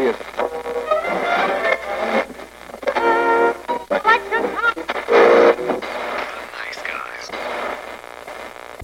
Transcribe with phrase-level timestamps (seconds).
[0.00, 0.39] человек.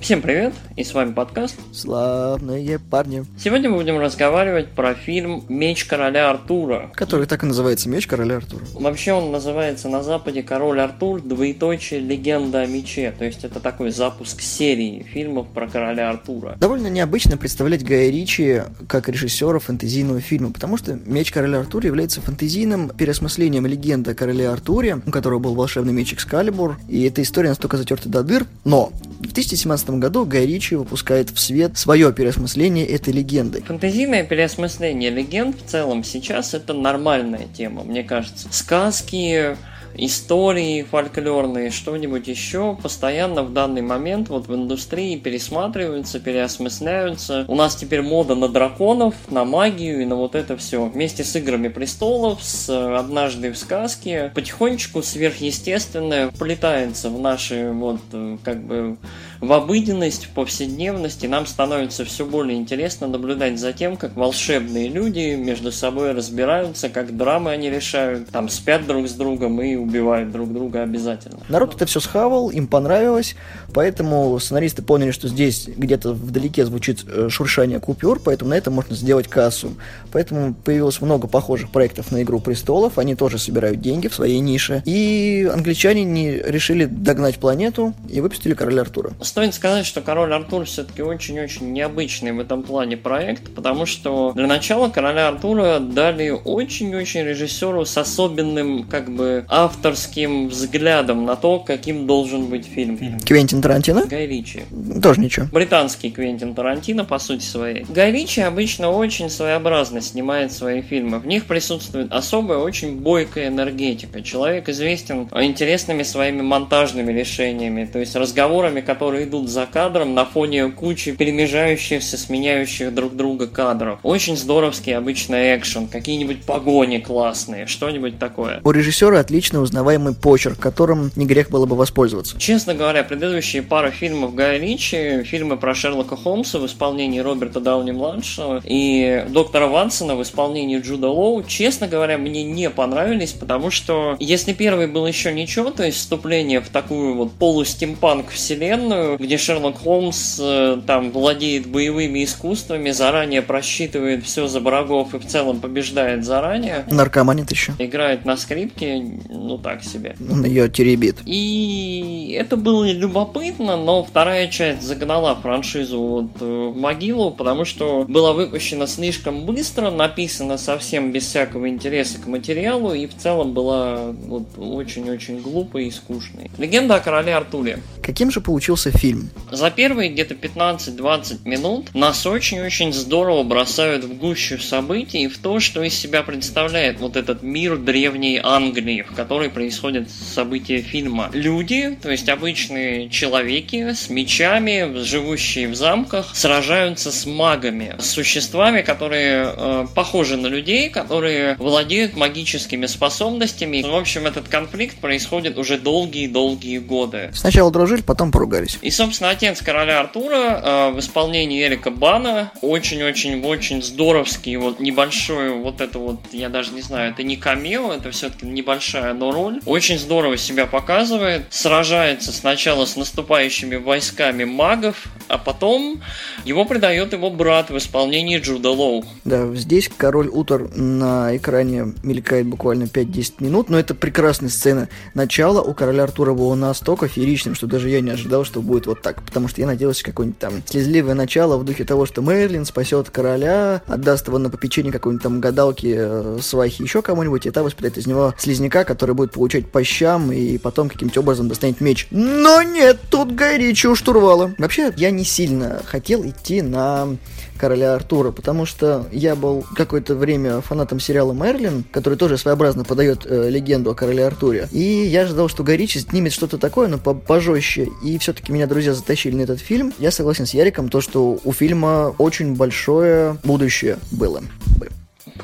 [0.06, 1.56] Всем привет, и с вами подкаст.
[1.72, 3.24] Славные парни.
[3.36, 6.92] Сегодня мы будем разговаривать про фильм «Меч короля Артура».
[6.94, 8.62] Который так и называется «Меч короля Артура».
[8.74, 11.20] Вообще он называется на Западе «Король Артур.
[11.22, 11.98] Двоеточие.
[11.98, 13.12] Легенда о мече».
[13.18, 16.54] То есть это такой запуск серии фильмов про короля Артура.
[16.60, 22.20] Довольно необычно представлять Гая Ричи как режиссера фэнтезийного фильма, потому что «Меч короля Артура» является
[22.20, 27.48] фэнтезийным переосмыслением легенды о короле Артуре, у которого был волшебный меч Экскалибур, и эта история
[27.48, 32.86] настолько затерта до дыр, но в 2017 году Гай Ричи выпускает в свет свое переосмысление
[32.86, 33.62] этой легенды.
[33.62, 38.48] Фантазийное переосмысление легенд в целом сейчас это нормальная тема, мне кажется.
[38.50, 39.56] Сказки,
[39.98, 47.44] истории фольклорные, что-нибудь еще, постоянно в данный момент вот в индустрии пересматриваются, переосмысляются.
[47.48, 50.84] У нас теперь мода на драконов, на магию и на вот это все.
[50.86, 58.00] Вместе с Играми Престолов, с Однажды в сказке, потихонечку сверхъестественное вплетается в наши вот
[58.44, 58.96] как бы
[59.40, 64.88] в обыденность, в повседневность, и нам становится все более интересно наблюдать за тем, как волшебные
[64.88, 70.32] люди между собой разбираются, как драмы они решают, там спят друг с другом и убивают
[70.32, 71.38] друг друга обязательно.
[71.48, 73.36] Народ это все схавал, им понравилось,
[73.72, 78.94] поэтому сценаристы поняли, что здесь где-то вдалеке звучит э, шуршание купюр, поэтому на этом можно
[78.96, 79.74] сделать кассу.
[80.12, 84.82] Поэтому появилось много похожих проектов на «Игру престолов», они тоже собирают деньги в своей нише.
[84.84, 89.12] И англичане не решили догнать планету и выпустили «Короля Артура».
[89.26, 94.46] Стоит сказать, что Король Артур все-таки очень-очень необычный в этом плане проект, потому что для
[94.46, 102.06] начала Короля Артура дали очень-очень режиссеру с особенным, как бы, авторским взглядом на то, каким
[102.06, 103.18] должен быть фильм.
[103.18, 104.06] Квентин Тарантино?
[104.06, 104.62] Гай Ричи.
[105.02, 105.46] Тоже ничего.
[105.52, 107.84] Британский Квентин Тарантино, по сути своей.
[107.88, 111.18] Гай Ричи обычно очень своеобразно снимает свои фильмы.
[111.18, 114.22] В них присутствует особая, очень бойкая энергетика.
[114.22, 120.24] Человек известен интересными своими монтажными решениями, то есть разговорами, которые которые идут за кадром на
[120.24, 123.98] фоне кучи перемежающихся, сменяющих друг друга кадров.
[124.02, 128.60] Очень здоровский обычный экшен, какие-нибудь погони классные, что-нибудь такое.
[128.62, 132.38] У режиссера отлично узнаваемый почерк, которым не грех было бы воспользоваться.
[132.38, 138.60] Честно говоря, предыдущие пару фильмов Гая Ричи, фильмы про Шерлока Холмса в исполнении Роберта Дауни-младшего
[138.64, 144.52] и доктора Вансона в исполнении Джуда Лоу, честно говоря, мне не понравились, потому что если
[144.52, 150.38] первый был еще ничего, то есть вступление в такую вот полустимпанк вселенную, где Шерлок Холмс
[150.40, 156.84] э, там владеет боевыми искусствами, заранее просчитывает все за врагов и в целом побеждает заранее.
[156.90, 157.74] Наркоманит еще.
[157.78, 160.16] Играет на скрипке, ну так себе.
[160.30, 161.16] Он ее теребит.
[161.24, 168.04] И это было любопытно, но вторая часть загнала франшизу вот э, в могилу, потому что
[168.08, 174.12] была выпущена слишком быстро, написана совсем без всякого интереса к материалу и в целом была
[174.26, 176.50] вот очень-очень глупой и скучной.
[176.58, 177.78] Легенда о короле Артуре.
[178.02, 179.30] Каким же получился фильм.
[179.50, 185.60] За первые где-то 15-20 минут нас очень-очень здорово бросают в гущу событий и в то,
[185.60, 191.30] что из себя представляет вот этот мир древней Англии, в которой происходят события фильма.
[191.32, 198.82] Люди, то есть обычные человеки с мечами, живущие в замках, сражаются с магами, с существами,
[198.82, 203.82] которые э, похожи на людей, которые владеют магическими способностями.
[203.82, 207.30] В общем, этот конфликт происходит уже долгие-долгие годы.
[207.32, 208.78] Сначала дружили, потом поругались.
[208.86, 215.80] И, собственно, отец короля Артура э, в исполнении Эрика Бана очень-очень-очень здоровский, вот небольшой, вот
[215.80, 219.60] это вот, я даже не знаю, это не камео, это все-таки небольшая, но роль.
[219.66, 226.00] Очень здорово себя показывает, сражается сначала с наступающими войсками магов, а потом
[226.44, 229.04] его предает его брат в исполнении Джуда Лоу.
[229.24, 234.88] Да, здесь король Утор на экране мелькает буквально 5-10 минут, но это прекрасная сцена.
[235.14, 238.86] Начало у короля Артура было настолько фееричным, что даже я не ожидал, что будет будет
[238.86, 242.66] вот так, потому что я надеялся какое-нибудь там слезливое начало в духе того, что Мерлин
[242.66, 247.62] спасет короля, отдаст его на попечение какой-нибудь там гадалки, э, свахи, еще кому-нибудь, и та
[247.62, 252.06] воспитает из него слизняка, который будет получать по щам и потом каким-то образом достанет меч.
[252.10, 254.54] Но нет, тут горячо штурвала.
[254.58, 257.16] Вообще, я не сильно хотел идти на
[257.56, 263.26] короля Артура, потому что я был какое-то время фанатом сериала Мерлин, который тоже своеобразно подает
[263.26, 264.68] э, легенду о короле Артуре.
[264.72, 267.88] И я ожидал, что Горичи снимет что-то такое, но пожестче.
[268.04, 269.92] И все-таки меня друзья затащили на этот фильм.
[269.98, 274.42] Я согласен с Яриком, то, что у фильма очень большое будущее было
[274.78, 274.88] бы.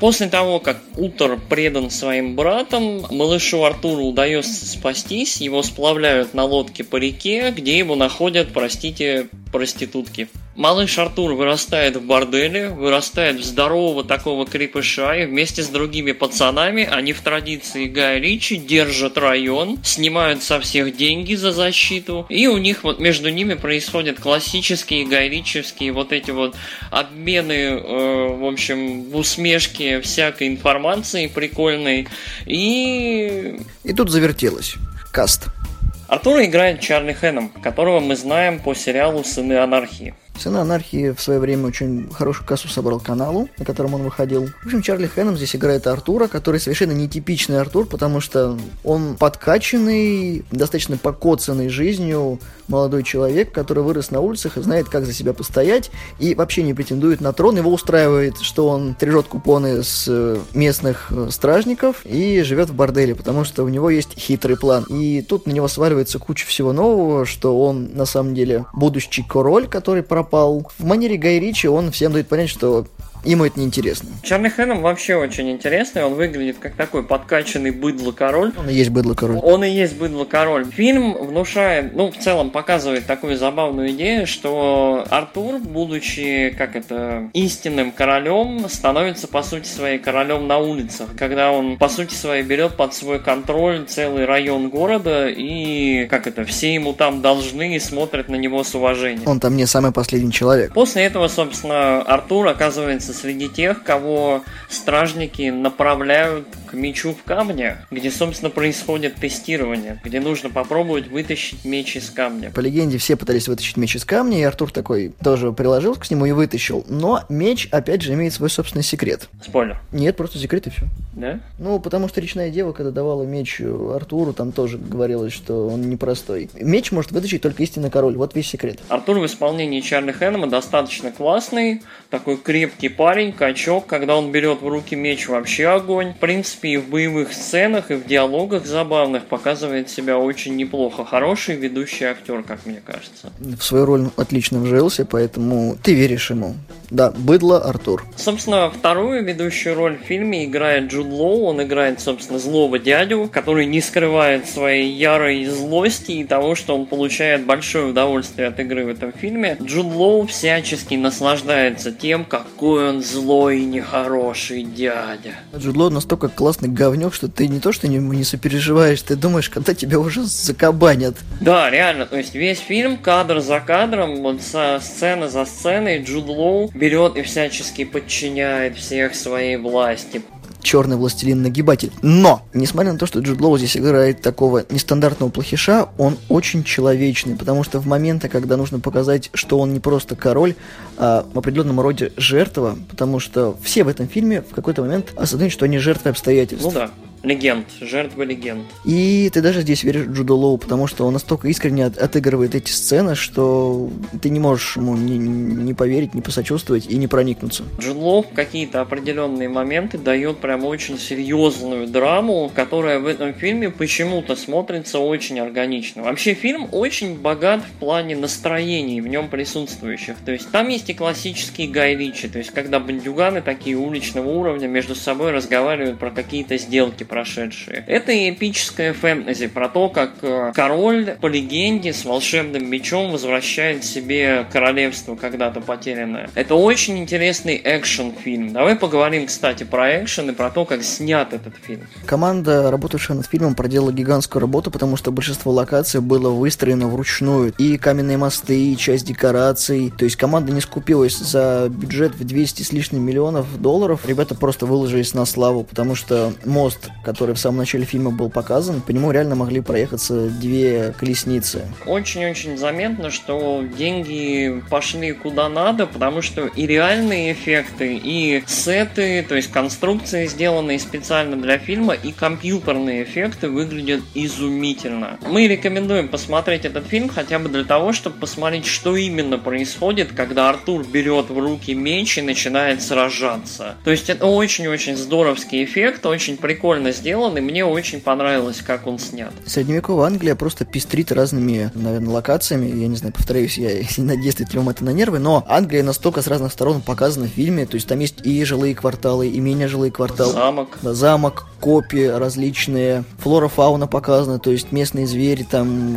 [0.00, 6.82] После того, как Утор предан своим братам, малышу Артуру удается спастись, его сплавляют на лодке
[6.82, 10.28] по реке, где его находят, простите, проститутки.
[10.56, 16.84] Малыш Артур вырастает в борделе, вырастает в здорового такого крепыша, и вместе с другими пацанами
[16.84, 22.58] они в традиции Гая Ричи держат район, снимают со всех деньги за защиту, и у
[22.58, 26.56] них вот между ними происходят классические гайричевские вот эти вот
[26.90, 32.08] обмены, э, в общем, в усмешке всякой информации прикольной,
[32.46, 33.56] и...
[33.84, 34.74] И тут завертелось.
[35.12, 35.48] Каст.
[36.12, 40.14] Артура играет Чарли Хэном, которого мы знаем по сериалу «Сыны анархии».
[40.38, 44.48] Сыны анархии в свое время очень хорошую кассу собрал каналу, на котором он выходил.
[44.62, 50.44] В общем, Чарли Хэном здесь играет Артура, который совершенно нетипичный Артур, потому что он подкачанный,
[50.50, 55.90] достаточно покоцанный жизнью молодой человек, который вырос на улицах и знает, как за себя постоять,
[56.18, 57.56] и вообще не претендует на трон.
[57.56, 63.14] Его устраивает, что он трежет купоны с э, местных э, стражников и живет в борделе,
[63.14, 64.84] потому что у него есть хитрый план.
[64.88, 69.68] И тут на него сваливается куча всего нового, что он на самом деле будущий король,
[69.68, 70.70] который пропал пропал.
[70.78, 72.86] В манере Гай Ричи он всем дает понять, что
[73.24, 74.08] Ему это неинтересно.
[74.22, 76.04] Чарли Хэном вообще очень интересный.
[76.04, 78.52] Он выглядит как такой подкачанный быдло-король.
[78.58, 79.38] Он и есть быдло-король.
[79.42, 80.66] Он и есть быдло-король.
[80.72, 87.92] Фильм внушает, ну, в целом показывает такую забавную идею, что Артур, будучи, как это, истинным
[87.92, 91.10] королем, становится, по сути своей, королем на улицах.
[91.16, 96.44] Когда он, по сути своей, берет под свой контроль целый район города и, как это,
[96.44, 99.22] все ему там должны и смотрят на него с уважением.
[99.26, 100.72] Он там не самый последний человек.
[100.72, 108.10] После этого, собственно, Артур оказывается среди тех, кого стражники направляют к мечу в камне, где,
[108.10, 112.50] собственно, происходит тестирование, где нужно попробовать вытащить меч из камня.
[112.50, 116.24] По легенде, все пытались вытащить меч из камня, и Артур такой тоже приложил к нему
[116.24, 116.84] и вытащил.
[116.88, 119.28] Но меч, опять же, имеет свой собственный секрет.
[119.44, 119.78] Спойлер.
[119.92, 120.86] Нет, просто секрет и все.
[121.12, 121.40] Да?
[121.58, 126.48] Ну, потому что речная дева, когда давала меч Артуру, там тоже говорилось, что он непростой.
[126.54, 128.16] Меч может вытащить только истинный король.
[128.16, 128.80] Вот весь секрет.
[128.88, 133.86] Артур в исполнении Чарли Хэннема достаточно классный, такой крепкий парень, качок.
[133.86, 136.14] Когда он берет в руки меч, вообще огонь.
[136.14, 141.04] В принципе, и в боевых сценах, и в диалогах забавных показывает себя очень неплохо.
[141.04, 143.30] Хороший ведущий актер, как мне кажется.
[143.38, 146.54] В свою роль отлично вжился, поэтому ты веришь ему.
[146.92, 148.04] Да, быдло Артур.
[148.16, 151.44] Собственно, вторую ведущую роль в фильме играет Джуд Лоу.
[151.44, 156.84] Он играет, собственно, злого дядю, который не скрывает своей ярой злости и того, что он
[156.84, 159.56] получает большое удовольствие от игры в этом фильме.
[159.62, 165.32] Джуд Лоу всячески наслаждается тем, какой он злой и нехороший дядя.
[165.56, 169.48] Джуд Лоу настолько классный говнюк, что ты не то, что не, не сопереживаешь, ты думаешь,
[169.48, 171.16] когда тебя уже закабанят.
[171.40, 176.26] Да, реально, то есть весь фильм, кадр за кадром, вот со сцена за сценой, Джуд
[176.26, 180.20] Лоу берет и всячески подчиняет всех своей власти
[180.62, 181.90] черный властелин-нагибатель.
[182.02, 187.34] Но, несмотря на то, что Джуд Лоу здесь играет такого нестандартного плохиша, он очень человечный,
[187.34, 190.54] потому что в моменты, когда нужно показать, что он не просто король,
[190.96, 195.52] а в определенном роде жертва, потому что все в этом фильме в какой-то момент осознают,
[195.52, 196.64] что они жертвы обстоятельств.
[196.64, 196.90] Ну да.
[197.22, 198.64] Легенд, жертва легенд.
[198.84, 202.70] И ты даже здесь веришь Джуду Лоу, потому что он настолько искренне от, отыгрывает эти
[202.70, 203.90] сцены, что
[204.20, 207.64] ты не можешь ему не, не поверить, не посочувствовать и не проникнуться.
[207.78, 213.70] Джуд Лоу в какие-то определенные моменты дает прям очень серьезную драму, которая в этом фильме
[213.70, 216.02] почему-то смотрится очень органично.
[216.02, 220.16] Вообще фильм очень богат в плане настроений в нем присутствующих.
[220.24, 224.66] То есть там есть и классические Гай Ричи, то есть когда бандюганы такие уличного уровня
[224.66, 227.84] между собой разговаривают про какие-то сделки прошедшие.
[227.86, 234.46] Это эпическая фэнтези про то, как э, король по легенде с волшебным мечом возвращает себе
[234.50, 236.30] королевство когда-то потерянное.
[236.34, 238.54] Это очень интересный экшен-фильм.
[238.54, 241.86] Давай поговорим, кстати, про экшен и про то, как снят этот фильм.
[242.06, 247.52] Команда, работавшая над фильмом, проделала гигантскую работу, потому что большинство локаций было выстроено вручную.
[247.58, 249.92] И каменные мосты, и часть декораций.
[249.98, 254.06] То есть команда не скупилась за бюджет в 200 с лишним миллионов долларов.
[254.06, 258.80] Ребята просто выложились на славу, потому что мост который в самом начале фильма был показан,
[258.80, 261.66] по нему реально могли проехаться две колесницы.
[261.86, 269.34] Очень-очень заметно, что деньги пошли куда надо, потому что и реальные эффекты, и сеты, то
[269.34, 275.18] есть конструкции, сделанные специально для фильма, и компьютерные эффекты выглядят изумительно.
[275.28, 280.48] Мы рекомендуем посмотреть этот фильм хотя бы для того, чтобы посмотреть, что именно происходит, когда
[280.48, 283.76] Артур берет в руки меч и начинает сражаться.
[283.84, 288.98] То есть это очень-очень здоровский эффект, очень прикольно сделан, и мне очень понравилось, как он
[288.98, 289.32] снят.
[289.46, 292.66] Средневековая Англия просто пестрит разными, наверное, локациями.
[292.66, 296.22] Я не знаю, повторюсь, я не действует ли вам это на нервы, но Англия настолько
[296.22, 297.66] с разных сторон показана в фильме.
[297.66, 300.32] То есть там есть и жилые кварталы, и менее жилые кварталы.
[300.32, 300.78] Замок.
[300.82, 303.04] Да, замок, копии различные.
[303.18, 305.96] Флора, фауна показана, то есть местные звери там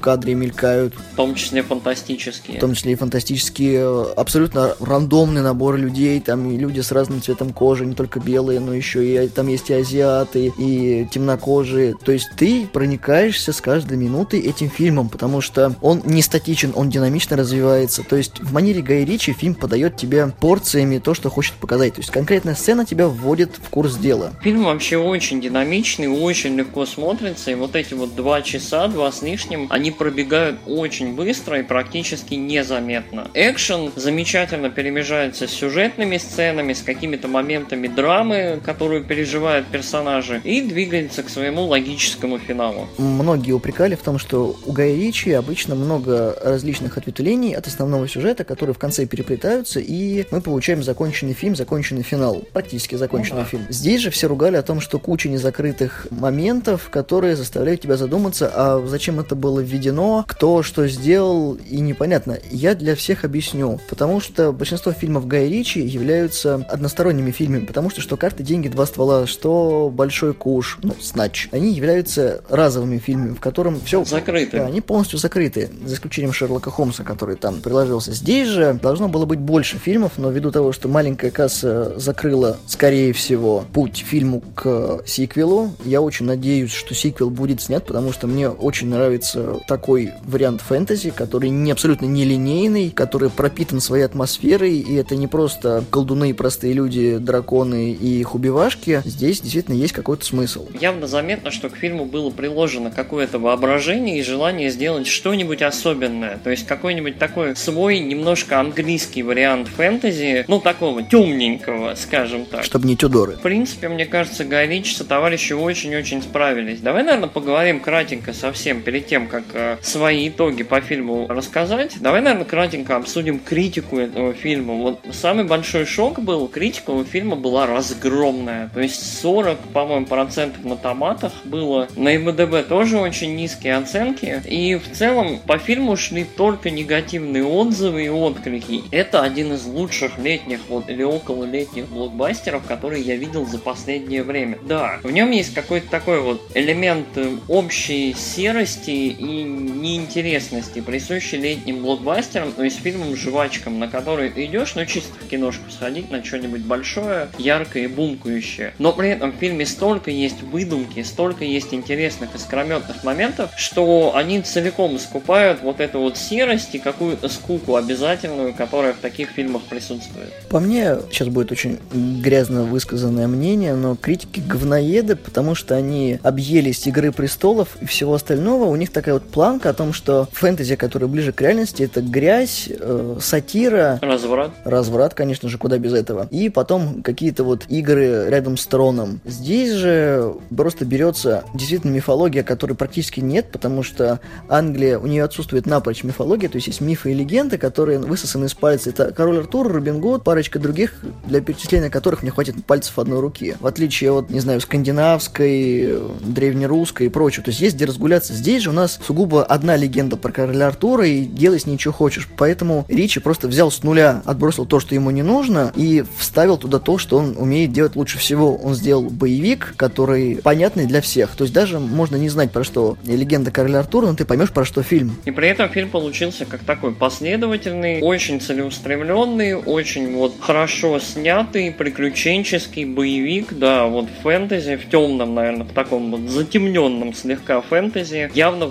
[0.00, 0.94] кадре мелькают.
[1.12, 2.56] В том числе фантастические.
[2.56, 7.52] В том числе и фантастические, абсолютно рандомный набор людей, там и люди с разным цветом
[7.52, 11.94] кожи, не только белые, но еще и там есть и азиаты, и темнокожие.
[12.02, 16.90] То есть ты проникаешься с каждой минутой этим фильмом, потому что он не статичен, он
[16.90, 18.02] динамично развивается.
[18.02, 21.94] То есть в манере Гай Ричи фильм подает тебе порциями то, что хочет показать.
[21.94, 24.32] То есть конкретная сцена тебя вводит в курс дела.
[24.42, 29.22] Фильм вообще очень динамичный, очень легко смотрится, и вот эти вот два часа, два с
[29.22, 33.28] лишним, они пробегают очень быстро и практически незаметно.
[33.34, 41.22] Экшен замечательно перемежается с сюжетными сценами, с какими-то моментами драмы, которую переживают персонажи, и двигается
[41.22, 42.88] к своему логическому финалу.
[42.98, 48.44] Многие упрекали в том, что у Гая Ричи обычно много различных ответвлений от основного сюжета,
[48.44, 53.66] которые в конце переплетаются, и мы получаем законченный фильм, законченный финал, практически законченный ну, фильм.
[53.68, 58.84] Здесь же все ругали о том, что куча незакрытых моментов, которые заставляют тебя задуматься, а
[58.86, 59.79] зачем это было введено,
[60.26, 62.38] кто что сделал, и непонятно.
[62.50, 68.00] Я для всех объясню, потому что большинство фильмов Гая Ричи являются односторонними фильмами, потому что
[68.00, 73.40] что карты, деньги, два ствола, что большой куш, ну, снач, они являются разовыми фильмами, в
[73.40, 74.04] котором все...
[74.04, 74.58] Закрыты.
[74.58, 78.12] Да, они полностью закрыты, за исключением Шерлока Холмса, который там приложился.
[78.12, 83.12] Здесь же должно было быть больше фильмов, но ввиду того, что маленькая касса закрыла, скорее
[83.12, 88.48] всего, путь фильму к сиквелу, я очень надеюсь, что сиквел будет снят, потому что мне
[88.48, 95.14] очень нравится такой вариант фэнтези, который не абсолютно нелинейный, который пропитан своей атмосферой, и это
[95.14, 99.00] не просто колдуны и простые люди, драконы и их убивашки.
[99.04, 100.66] Здесь действительно есть какой-то смысл.
[100.80, 106.40] Явно заметно, что к фильму было приложено какое-то воображение и желание сделать что-нибудь особенное.
[106.42, 112.64] То есть какой-нибудь такой свой, немножко английский вариант фэнтези, ну такого темненького, скажем так.
[112.64, 113.34] Чтобы не Тюдоры.
[113.34, 116.80] В принципе, мне кажется, Гай со товарищи очень-очень справились.
[116.80, 121.96] Давай, наверное, поговорим кратенько совсем перед тем, как э, свои итоги по фильму рассказать.
[122.00, 124.74] Давай, наверное, кратенько обсудим критику этого фильма.
[124.74, 128.70] Вот самый большой шок был, критика у фильма была разгромная.
[128.72, 131.88] То есть 40, по-моему, процентов на томатах было.
[131.96, 134.42] На МДБ тоже очень низкие оценки.
[134.46, 138.82] И в целом по фильму шли только негативные отзывы и отклики.
[138.90, 144.22] Это один из лучших летних вот, или около летних блокбастеров, которые я видел за последнее
[144.22, 144.58] время.
[144.62, 151.82] Да, в нем есть какой-то такой вот элемент э, общей серости и неинтересности, присущий летним
[151.82, 156.62] блокбастерам, то есть фильмам-жвачкам, на которые ты идешь, ну чисто в киношку сходить на что-нибудь
[156.62, 158.74] большое, яркое и бумкающее.
[158.78, 164.42] Но при этом в фильме столько есть выдумки, столько есть интересных искрометных моментов, что они
[164.42, 170.32] целиком скупают вот эту вот серость и какую-то скуку обязательную, которая в таких фильмах присутствует.
[170.48, 176.86] По мне, сейчас будет очень грязно высказанное мнение, но критики говноеды, потому что они объелись
[176.86, 178.64] Игры Престолов и всего остального.
[178.64, 182.68] У них такая вот планка о том, что фэнтези, которая ближе к реальности, это грязь,
[182.68, 183.98] э, сатира.
[184.02, 184.50] Разврат.
[184.66, 186.28] Разврат, конечно же, куда без этого.
[186.30, 189.22] И потом какие-то вот игры рядом с троном.
[189.24, 194.20] Здесь же просто берется действительно мифология, которой практически нет, потому что
[194.50, 198.52] Англия, у нее отсутствует напрочь мифология, то есть есть мифы и легенды, которые высосаны из
[198.52, 198.90] пальца.
[198.90, 203.56] Это король Артур, Робин Гуд, парочка других, для перечисления которых мне хватит пальцев одной руки.
[203.58, 207.44] В отличие от, не знаю, скандинавской, древнерусской и прочего.
[207.44, 208.34] То есть есть где разгуляться.
[208.34, 211.92] Здесь же у нас сугубо одна легенда про короля Артура, и делай с ней что
[211.92, 212.28] хочешь.
[212.36, 216.78] Поэтому Ричи просто взял с нуля, отбросил то, что ему не нужно, и вставил туда
[216.78, 218.56] то, что он умеет делать лучше всего.
[218.56, 221.30] Он сделал боевик, который понятный для всех.
[221.36, 224.64] То есть даже можно не знать, про что легенда короля Артура, но ты поймешь, про
[224.64, 225.16] что фильм.
[225.24, 232.84] И при этом фильм получился как такой последовательный, очень целеустремленный, очень вот хорошо снятый, приключенческий
[232.84, 238.66] боевик, да, вот фэнтези, в темном, наверное, в таком вот затемненном слегка фэнтези, явно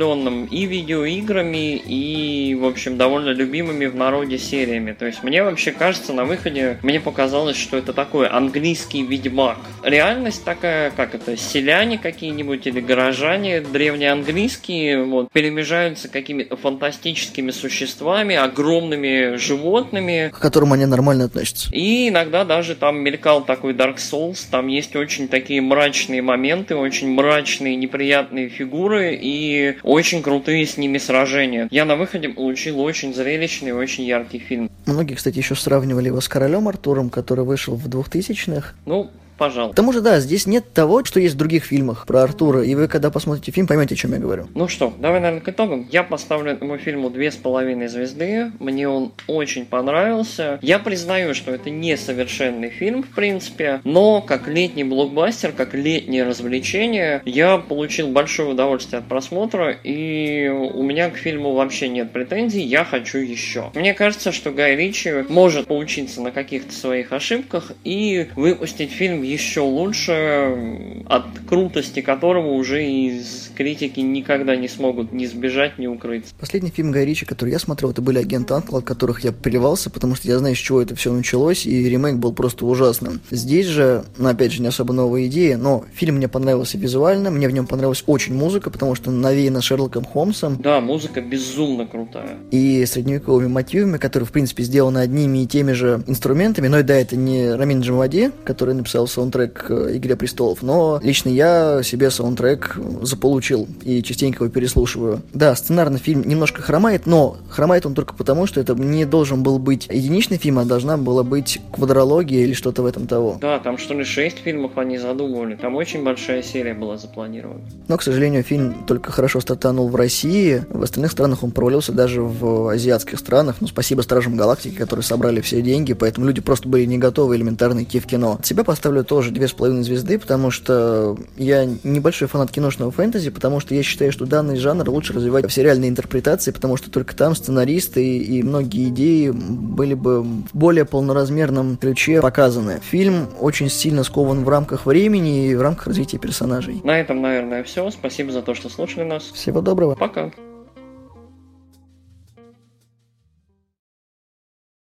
[0.00, 4.92] вдохновленном и видеоиграми, и, в общем, довольно любимыми в народе сериями.
[4.92, 9.58] То есть мне вообще кажется, на выходе мне показалось, что это такой английский ведьмак.
[9.84, 19.36] Реальность такая, как это, селяне какие-нибудь или горожане древнеанглийские, вот, перемежаются какими-то фантастическими существами, огромными
[19.36, 20.30] животными.
[20.32, 21.68] К которым они нормально относятся.
[21.72, 27.10] И иногда даже там мелькал такой Dark Souls, там есть очень такие мрачные моменты, очень
[27.10, 31.68] мрачные, неприятные фигуры и очень крутые с ними сражения.
[31.70, 34.70] Я на выходе получил очень зрелищный, очень яркий фильм.
[34.86, 38.74] Многие, кстати, еще сравнивали его с Королем Артуром, который вышел в 2000-х.
[38.86, 39.72] Ну, пожалуйста.
[39.72, 42.74] К тому же, да, здесь нет того, что есть в других фильмах про Артура, и
[42.74, 44.48] вы, когда посмотрите фильм, поймете, о чем я говорю.
[44.54, 45.88] Ну что, давай, наверное, к итогам.
[45.90, 48.52] Я поставлю этому фильму две с половиной звезды.
[48.58, 50.58] Мне он очень понравился.
[50.60, 56.24] Я признаю, что это не совершенный фильм, в принципе, но как летний блокбастер, как летнее
[56.24, 62.60] развлечение, я получил большое удовольствие от просмотра, и у меня к фильму вообще нет претензий,
[62.60, 63.70] я хочу еще.
[63.74, 69.60] Мне кажется, что Гай Ричи может поучиться на каких-то своих ошибках и выпустить фильм еще
[69.60, 76.34] лучше, от крутости которого уже из критики никогда не смогут ни сбежать, ни укрыться.
[76.38, 79.90] Последний фильм Гай Ричи, который я смотрел, это были «Агент Анкл», от которых я плевался,
[79.90, 83.20] потому что я знаю, с чего это все началось, и ремейк был просто ужасным.
[83.30, 87.48] Здесь же, ну, опять же, не особо новая идея, но фильм мне понравился визуально, мне
[87.48, 90.56] в нем понравилась очень музыка, потому что навеяна Шерлоком Холмсом.
[90.60, 92.38] Да, музыка безумно крутая.
[92.50, 96.94] И средневековыми мотивами, которые, в принципе, сделаны одними и теми же инструментами, но и да,
[96.94, 103.68] это не Рамин Джамади, который написал саундтрек «Игре престолов», но лично я себе саундтрек заполучил
[103.82, 105.20] и частенько его переслушиваю.
[105.34, 109.58] Да, сценарный фильм немножко хромает, но хромает он только потому, что это не должен был
[109.58, 113.36] быть единичный фильм, а должна была быть квадрология или что-то в этом того.
[113.40, 117.60] Да, там что ли шесть фильмов они задумывали, там очень большая серия была запланирована.
[117.88, 122.22] Но, к сожалению, фильм только хорошо стартанул в России, в остальных странах он провалился даже
[122.22, 123.56] в азиатских странах.
[123.60, 127.82] Ну, спасибо Стражам Галактики, которые собрали все деньги, поэтому люди просто были не готовы элементарно
[127.82, 128.36] идти в кино.
[128.38, 128.64] От себя
[129.00, 133.74] поставлю тоже две с половиной звезды, потому что я небольшой фанат киношного фэнтези, потому что
[133.74, 138.18] я считаю, что данный жанр лучше развивать в сериальной интерпретации, потому что только там сценаристы
[138.18, 142.80] и многие идеи были бы в более полноразмерном ключе показаны.
[142.90, 146.80] Фильм очень сильно скован в рамках времени и в рамках развития персонажей.
[146.84, 147.90] На этом, наверное, все.
[147.90, 149.30] Спасибо за то, что слушали нас.
[149.34, 149.94] Всего доброго.
[149.94, 150.30] Пока.